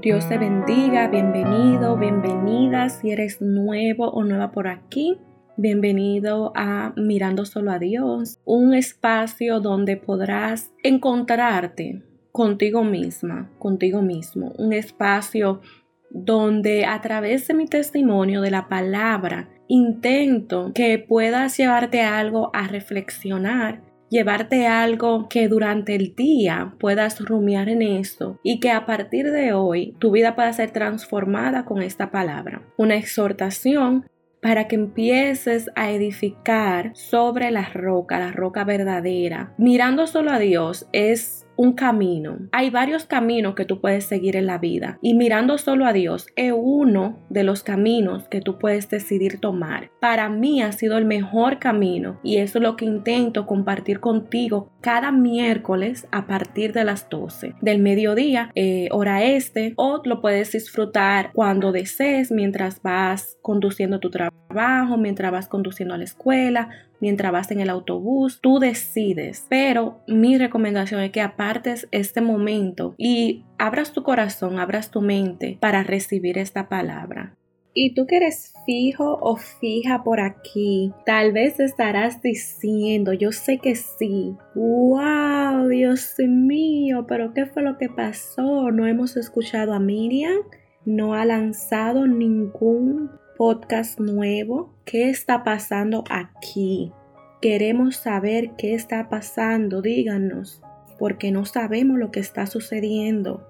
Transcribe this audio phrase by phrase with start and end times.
[0.00, 5.18] Dios te bendiga, bienvenido, bienvenida si eres nuevo o nueva por aquí.
[5.60, 14.52] Bienvenido a Mirando Solo a Dios, un espacio donde podrás encontrarte contigo misma, contigo mismo,
[14.56, 15.60] un espacio
[16.10, 22.68] donde a través de mi testimonio de la palabra intento que puedas llevarte algo a
[22.68, 29.30] reflexionar llevarte algo que durante el día puedas rumiar en esto y que a partir
[29.30, 32.62] de hoy tu vida pueda ser transformada con esta palabra.
[32.76, 34.06] Una exhortación
[34.40, 39.54] para que empieces a edificar sobre la roca, la roca verdadera.
[39.58, 42.38] Mirando solo a Dios es un camino.
[42.52, 46.28] Hay varios caminos que tú puedes seguir en la vida y mirando solo a Dios
[46.36, 49.90] es uno de los caminos que tú puedes decidir tomar.
[50.00, 54.70] Para mí ha sido el mejor camino y eso es lo que intento compartir contigo
[54.80, 60.52] cada miércoles a partir de las 12 del mediodía, eh, hora este, o lo puedes
[60.52, 66.68] disfrutar cuando desees mientras vas conduciendo tu trabajo, mientras vas conduciendo a la escuela
[67.00, 69.46] mientras vas en el autobús, tú decides.
[69.48, 75.58] Pero mi recomendación es que apartes este momento y abras tu corazón, abras tu mente
[75.60, 77.34] para recibir esta palabra.
[77.80, 83.58] Y tú que eres fijo o fija por aquí, tal vez estarás diciendo, yo sé
[83.58, 88.72] que sí, wow, Dios mío, pero ¿qué fue lo que pasó?
[88.72, 90.38] No hemos escuchado a Miriam,
[90.84, 94.74] no ha lanzado ningún podcast nuevo.
[94.84, 96.92] ¿Qué está pasando aquí?
[97.40, 100.60] Queremos saber qué está pasando, díganos,
[100.98, 103.48] porque no sabemos lo que está sucediendo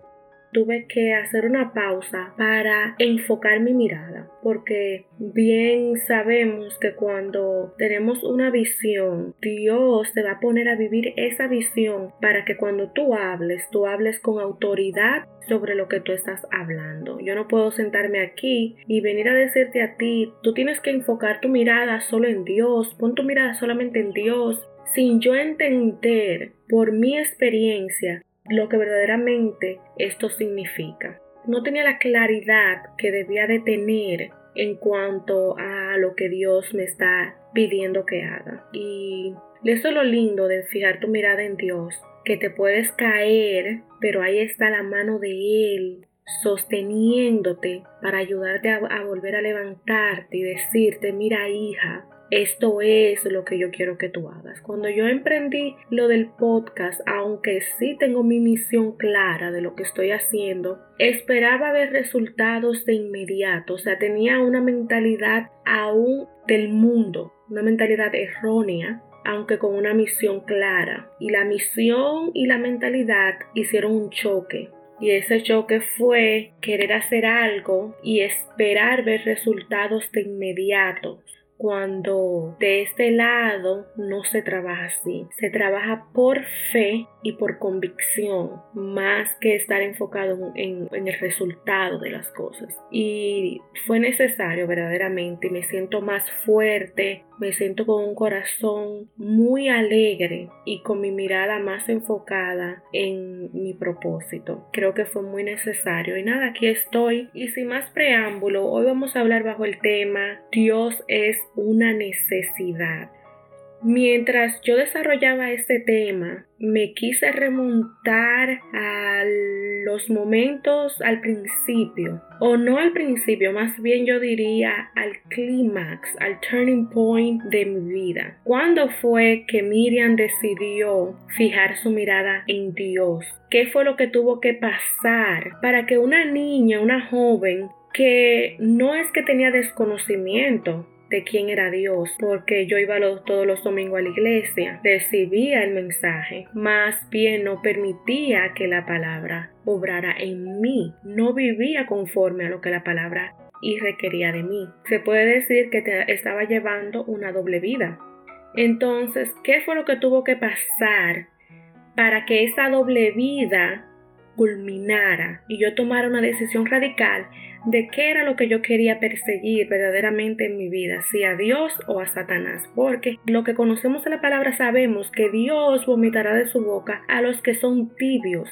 [0.52, 8.24] tuve que hacer una pausa para enfocar mi mirada, porque bien sabemos que cuando tenemos
[8.24, 13.14] una visión, Dios te va a poner a vivir esa visión para que cuando tú
[13.14, 17.18] hables, tú hables con autoridad sobre lo que tú estás hablando.
[17.20, 21.40] Yo no puedo sentarme aquí y venir a decirte a ti, tú tienes que enfocar
[21.40, 26.92] tu mirada solo en Dios, pon tu mirada solamente en Dios, sin yo entender por
[26.92, 31.20] mi experiencia lo que verdaderamente esto significa.
[31.46, 36.84] No tenía la claridad que debía de tener en cuanto a lo que Dios me
[36.84, 38.68] está pidiendo que haga.
[38.72, 41.94] Y eso es lo lindo de fijar tu mirada en Dios,
[42.24, 45.30] que te puedes caer, pero ahí está la mano de
[45.74, 46.06] Él
[46.42, 53.44] sosteniéndote para ayudarte a, a volver a levantarte y decirte, mira hija, esto es lo
[53.44, 54.60] que yo quiero que tú hagas.
[54.60, 59.82] Cuando yo emprendí lo del podcast, aunque sí tengo mi misión clara de lo que
[59.82, 67.32] estoy haciendo, esperaba ver resultados de inmediato, o sea, tenía una mentalidad aún del mundo,
[67.48, 71.10] una mentalidad errónea aunque con una misión clara.
[71.20, 74.70] Y la misión y la mentalidad hicieron un choque.
[75.00, 81.22] Y ese choque fue querer hacer algo y esperar ver resultados de inmediato
[81.58, 85.26] cuando de este lado no se trabaja así.
[85.38, 92.10] Se trabaja por fe y por convicción, más que estar enfocado en, el resultado de
[92.10, 92.74] las cosas.
[92.92, 100.48] Y fue necesario verdaderamente, me siento más fuerte, me siento con un corazón muy alegre
[100.64, 104.68] y con mi mirada más enfocada en mi propósito.
[104.72, 106.16] Creo que fue muy necesario.
[106.16, 107.30] Y nada, aquí estoy.
[107.34, 113.10] Y sin más preámbulo, hoy vamos a hablar bajo el tema Dios es una necesidad.
[113.82, 119.22] Mientras yo desarrollaba este tema, me quise remontar a
[119.84, 126.40] los momentos al principio, o no al principio, más bien yo diría al clímax, al
[126.40, 128.38] turning point de mi vida.
[128.42, 133.24] ¿Cuándo fue que Miriam decidió fijar su mirada en Dios?
[133.48, 138.94] ¿Qué fue lo que tuvo que pasar para que una niña, una joven, que no
[138.94, 144.02] es que tenía desconocimiento, de quién era Dios, porque yo iba todos los domingos a
[144.02, 150.94] la iglesia, recibía el mensaje, más bien no permitía que la palabra obrara en mí,
[151.02, 154.68] no vivía conforme a lo que la palabra y requería de mí.
[154.88, 157.98] Se puede decir que te estaba llevando una doble vida.
[158.54, 161.28] Entonces, ¿qué fue lo que tuvo que pasar
[161.96, 163.84] para que esa doble vida
[164.38, 167.26] culminara y yo tomara una decisión radical
[167.66, 171.72] de qué era lo que yo quería perseguir verdaderamente en mi vida, si a Dios
[171.88, 176.46] o a Satanás, porque lo que conocemos en la palabra sabemos que Dios vomitará de
[176.46, 178.48] su boca a los que son tibios,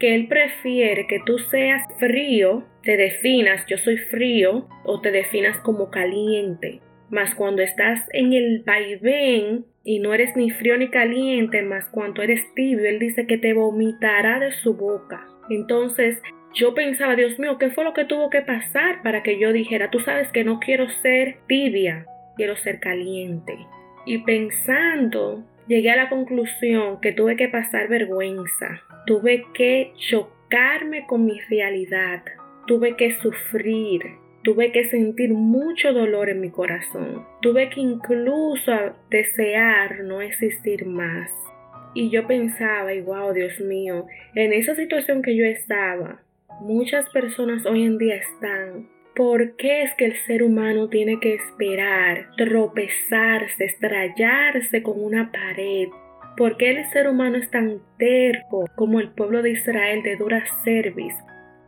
[0.00, 5.58] que Él prefiere que tú seas frío, te definas, yo soy frío, o te definas
[5.58, 6.80] como caliente.
[7.10, 12.22] Mas cuando estás en el vaivén y no eres ni frío ni caliente, más cuando
[12.22, 15.26] eres tibio, Él dice que te vomitará de su boca.
[15.48, 16.20] Entonces
[16.54, 19.90] yo pensaba, Dios mío, ¿qué fue lo que tuvo que pasar para que yo dijera,
[19.90, 22.06] tú sabes que no quiero ser tibia,
[22.36, 23.56] quiero ser caliente?
[24.04, 31.24] Y pensando, llegué a la conclusión que tuve que pasar vergüenza, tuve que chocarme con
[31.26, 32.22] mi realidad,
[32.66, 34.02] tuve que sufrir,
[34.48, 38.72] tuve que sentir mucho dolor en mi corazón, tuve que incluso
[39.10, 41.30] desear no existir más.
[41.92, 46.22] Y yo pensaba, y wow, Dios mío, en esa situación que yo estaba,
[46.62, 48.88] muchas personas hoy en día están.
[49.14, 55.88] ¿Por qué es que el ser humano tiene que esperar, tropezarse, estrellarse con una pared?
[56.38, 60.42] ¿Por qué el ser humano es tan terco como el pueblo de Israel de dura
[60.64, 61.12] cerviz?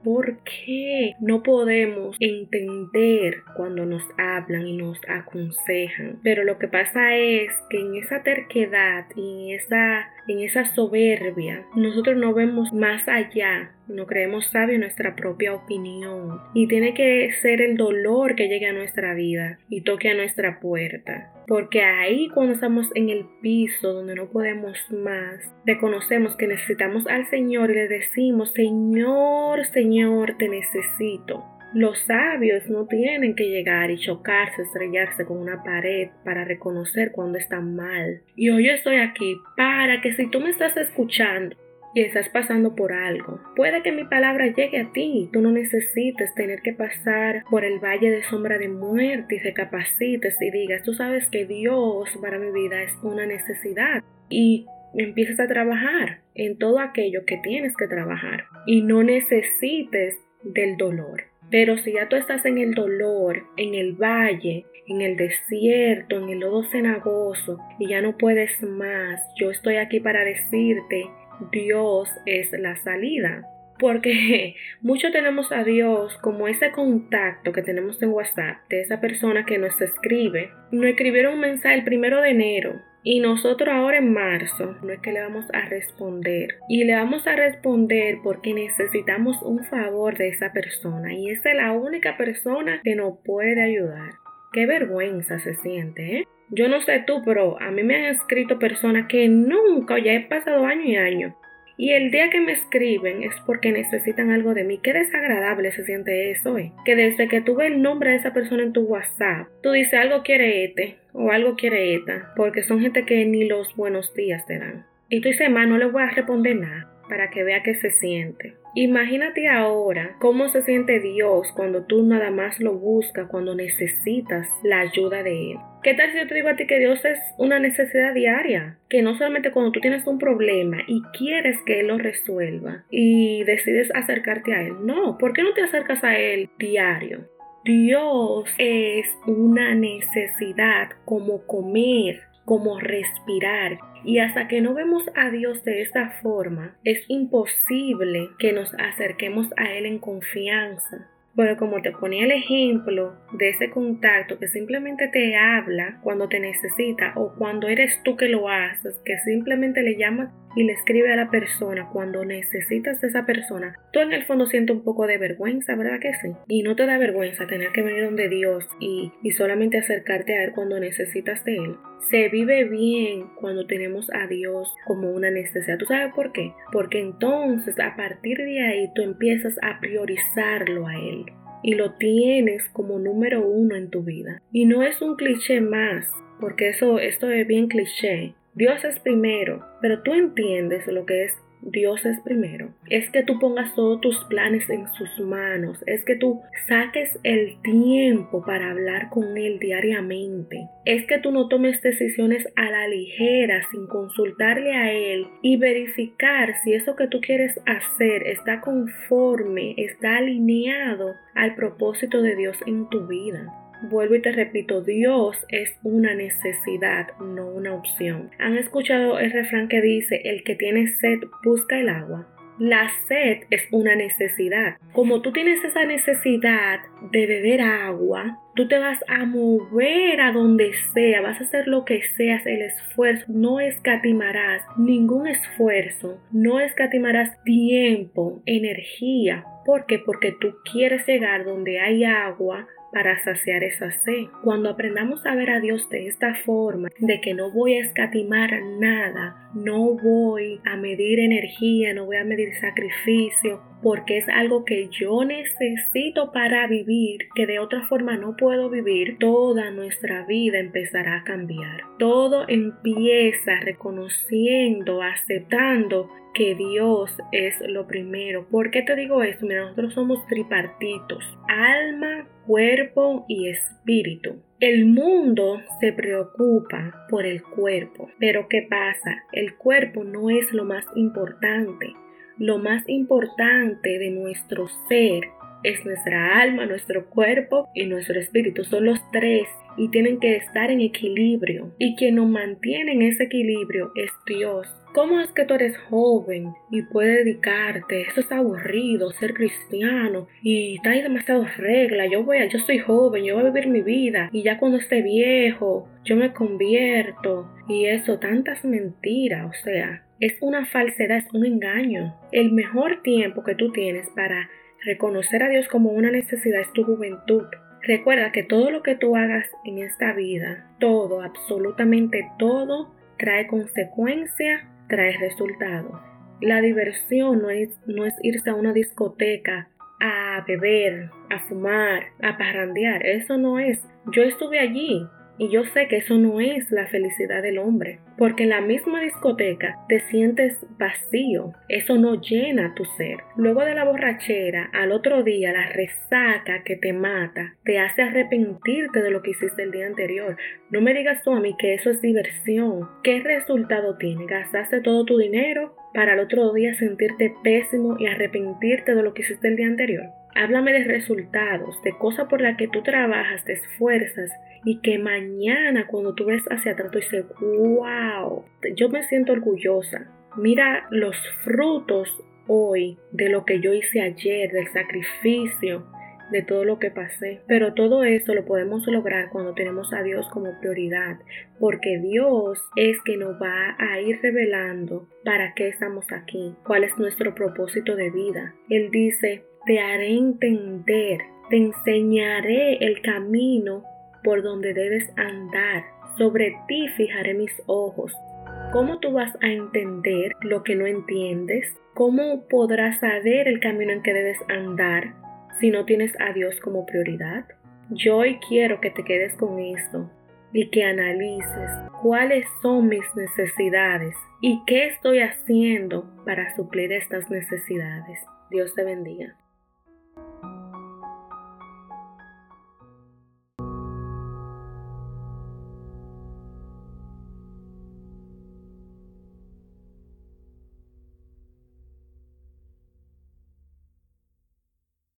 [0.02, 6.20] ¿Por qué no podemos entender cuando nos hablan y nos aconsejan?
[6.22, 11.64] Pero lo que pasa es que en esa terquedad y en esa, en esa soberbia,
[11.74, 16.40] nosotros no vemos más allá no creemos sabio nuestra propia opinión.
[16.54, 20.60] Y tiene que ser el dolor que llegue a nuestra vida y toque a nuestra
[20.60, 21.32] puerta.
[21.50, 27.26] Porque ahí cuando estamos en el piso donde no podemos más, reconocemos que necesitamos al
[27.26, 31.44] Señor y le decimos, Señor, Señor, te necesito.
[31.74, 37.38] Los sabios no tienen que llegar y chocarse, estrellarse con una pared para reconocer cuando
[37.38, 38.22] están mal.
[38.36, 41.56] Y hoy yo estoy aquí para que si tú me estás escuchando,
[41.94, 43.40] y estás pasando por algo.
[43.56, 47.78] Puede que mi palabra llegue a ti, tú no necesites tener que pasar por el
[47.78, 52.50] valle de sombra de muerte y recapacites y digas, tú sabes que Dios para mi
[52.52, 58.44] vida es una necesidad y empieces a trabajar en todo aquello que tienes que trabajar
[58.66, 61.24] y no necesites del dolor.
[61.50, 66.28] Pero si ya tú estás en el dolor, en el valle, en el desierto, en
[66.28, 71.10] el lodo cenagoso y ya no puedes más, yo estoy aquí para decirte
[71.50, 73.42] Dios es la salida.
[73.78, 79.44] Porque mucho tenemos a Dios como ese contacto que tenemos en WhatsApp de esa persona
[79.46, 80.50] que nos escribe.
[80.70, 85.00] Nos escribieron un mensaje el primero de enero y nosotros ahora en marzo no es
[85.00, 86.58] que le vamos a responder.
[86.68, 91.14] Y le vamos a responder porque necesitamos un favor de esa persona.
[91.14, 94.12] Y esa es la única persona que nos puede ayudar.
[94.52, 96.28] Qué vergüenza se siente, ¿eh?
[96.50, 100.20] Yo no sé tú, pero a mí me han escrito personas que nunca, ya he
[100.20, 101.36] pasado año y año.
[101.76, 104.78] Y el día que me escriben es porque necesitan algo de mí.
[104.82, 106.72] Qué desagradable se siente eso, ¿eh?
[106.84, 109.94] Que desde que tú ves el nombre de esa persona en tu WhatsApp, tú dices
[109.94, 114.44] algo quiere este o algo quiere esta, porque son gente que ni los buenos días
[114.44, 114.84] te dan.
[115.08, 117.90] Y tú dices, ma, no le voy a responder nada para que vea qué se
[117.90, 118.54] siente.
[118.74, 124.80] Imagínate ahora cómo se siente Dios cuando tú nada más lo buscas, cuando necesitas la
[124.80, 125.58] ayuda de Él.
[125.82, 128.78] ¿Qué tal si yo te digo a ti que Dios es una necesidad diaria?
[128.88, 133.42] Que no solamente cuando tú tienes un problema y quieres que Él lo resuelva y
[133.44, 134.74] decides acercarte a Él.
[134.84, 137.28] No, ¿por qué no te acercas a Él diario?
[137.64, 143.78] Dios es una necesidad como comer, como respirar.
[144.02, 149.46] Y hasta que no vemos a Dios de esta forma, es imposible que nos acerquemos
[149.56, 151.08] a Él en confianza.
[151.36, 156.40] Pero como te ponía el ejemplo de ese contacto que simplemente te habla cuando te
[156.40, 161.12] necesita o cuando eres tú que lo haces, que simplemente le llamas y le escribe
[161.12, 165.06] a la persona cuando necesitas de esa persona, tú en el fondo sientes un poco
[165.06, 166.32] de vergüenza, ¿verdad que sí?
[166.48, 170.44] Y no te da vergüenza tener que venir donde Dios y, y solamente acercarte a
[170.44, 171.76] Él cuando necesitas de Él.
[172.10, 175.78] Se vive bien cuando tenemos a Dios como una necesidad.
[175.78, 176.52] ¿Tú sabes por qué?
[176.72, 181.26] Porque entonces a partir de ahí tú empiezas a priorizarlo a Él
[181.62, 184.42] y lo tienes como número uno en tu vida.
[184.52, 188.34] Y no es un cliché más, porque eso, esto es bien cliché.
[188.54, 192.72] Dios es primero, pero tú entiendes lo que es Dios es primero.
[192.88, 195.82] Es que tú pongas todos tus planes en sus manos.
[195.86, 200.68] Es que tú saques el tiempo para hablar con Él diariamente.
[200.84, 206.54] Es que tú no tomes decisiones a la ligera sin consultarle a Él y verificar
[206.64, 212.88] si eso que tú quieres hacer está conforme, está alineado al propósito de Dios en
[212.88, 213.69] tu vida.
[213.82, 218.30] Vuelvo y te repito, Dios es una necesidad, no una opción.
[218.38, 222.28] ¿Han escuchado el refrán que dice, el que tiene sed busca el agua?
[222.58, 224.76] La sed es una necesidad.
[224.92, 230.72] Como tú tienes esa necesidad de beber agua, tú te vas a mover a donde
[230.92, 237.42] sea, vas a hacer lo que seas, el esfuerzo, no escatimarás ningún esfuerzo, no escatimarás
[237.44, 239.46] tiempo, energía.
[239.64, 239.98] ¿Por qué?
[239.98, 244.26] Porque tú quieres llegar donde hay agua para saciar esa sed.
[244.42, 248.50] Cuando aprendamos a ver a Dios de esta forma, de que no voy a escatimar
[248.78, 254.88] nada, no voy a medir energía, no voy a medir sacrificio, porque es algo que
[254.90, 261.18] yo necesito para vivir, que de otra forma no puedo vivir, toda nuestra vida empezará
[261.18, 261.82] a cambiar.
[261.98, 268.46] Todo empieza reconociendo, aceptando que Dios es lo primero.
[268.48, 269.46] ¿Por qué te digo esto?
[269.46, 274.42] Mira, nosotros somos tripartitos, alma, cuerpo y espíritu.
[274.60, 279.24] El mundo se preocupa por el cuerpo, pero ¿qué pasa?
[279.32, 281.94] El cuerpo no es lo más importante.
[282.38, 285.28] Lo más importante de nuestro ser
[285.62, 288.64] es nuestra alma, nuestro cuerpo y nuestro espíritu.
[288.64, 289.46] Son los tres
[289.80, 291.72] y tienen que estar en equilibrio.
[291.78, 294.68] Y quien nos mantiene en ese equilibrio es Dios.
[294.92, 298.02] ¿Cómo es que tú eres joven y puedes dedicarte?
[298.02, 302.08] Eso es aburrido, ser cristiano y hay demasiadas reglas.
[302.12, 304.76] Yo voy a, yo soy joven, yo voy a vivir mi vida y ya cuando
[304.76, 311.32] esté viejo, yo me convierto y eso, tantas mentiras, o sea, es una falsedad, es
[311.32, 312.14] un engaño.
[312.32, 314.50] El mejor tiempo que tú tienes para
[314.84, 317.46] reconocer a Dios como una necesidad es tu juventud.
[317.82, 324.68] Recuerda que todo lo que tú hagas en esta vida, todo, absolutamente todo, trae consecuencia,
[324.88, 326.02] trae resultado.
[326.40, 329.68] La diversión no es, no es irse a una discoteca
[330.00, 333.04] a beber, a fumar, a parrandear.
[333.06, 333.82] Eso no es.
[334.12, 335.06] Yo estuve allí
[335.40, 339.00] y yo sé que eso no es la felicidad del hombre, porque en la misma
[339.00, 343.20] discoteca te sientes vacío, eso no llena tu ser.
[343.36, 349.00] Luego de la borrachera, al otro día la resaca que te mata, te hace arrepentirte
[349.00, 350.36] de lo que hiciste el día anterior.
[350.68, 352.90] No me digas tú a mí que eso es diversión.
[353.02, 354.26] ¿Qué resultado tiene?
[354.26, 359.22] ¿Gastaste todo tu dinero para el otro día sentirte pésimo y arrepentirte de lo que
[359.22, 360.10] hiciste el día anterior?
[360.34, 364.30] Háblame de resultados, de cosas por las que tú trabajas, te esfuerzas
[364.64, 368.44] y que mañana cuando tú ves hacia atrás tú dices, wow,
[368.76, 370.06] yo me siento orgullosa.
[370.36, 375.86] Mira los frutos hoy de lo que yo hice ayer, del sacrificio,
[376.30, 377.40] de todo lo que pasé.
[377.46, 381.18] Pero todo esto lo podemos lograr cuando tenemos a Dios como prioridad,
[381.58, 386.96] porque Dios es que nos va a ir revelando para qué estamos aquí, cuál es
[386.98, 388.54] nuestro propósito de vida.
[388.68, 391.20] Él dice, te haré entender,
[391.50, 393.84] te enseñaré el camino
[394.22, 395.84] por donde debes andar.
[396.16, 398.12] Sobre ti fijaré mis ojos.
[398.72, 401.66] ¿Cómo tú vas a entender lo que no entiendes?
[401.94, 405.14] ¿Cómo podrás saber el camino en que debes andar
[405.60, 407.44] si no tienes a Dios como prioridad?
[407.90, 410.10] Yo hoy quiero que te quedes con esto
[410.52, 411.70] y que analices
[412.02, 418.18] cuáles son mis necesidades y qué estoy haciendo para suplir estas necesidades.
[418.50, 419.36] Dios te bendiga.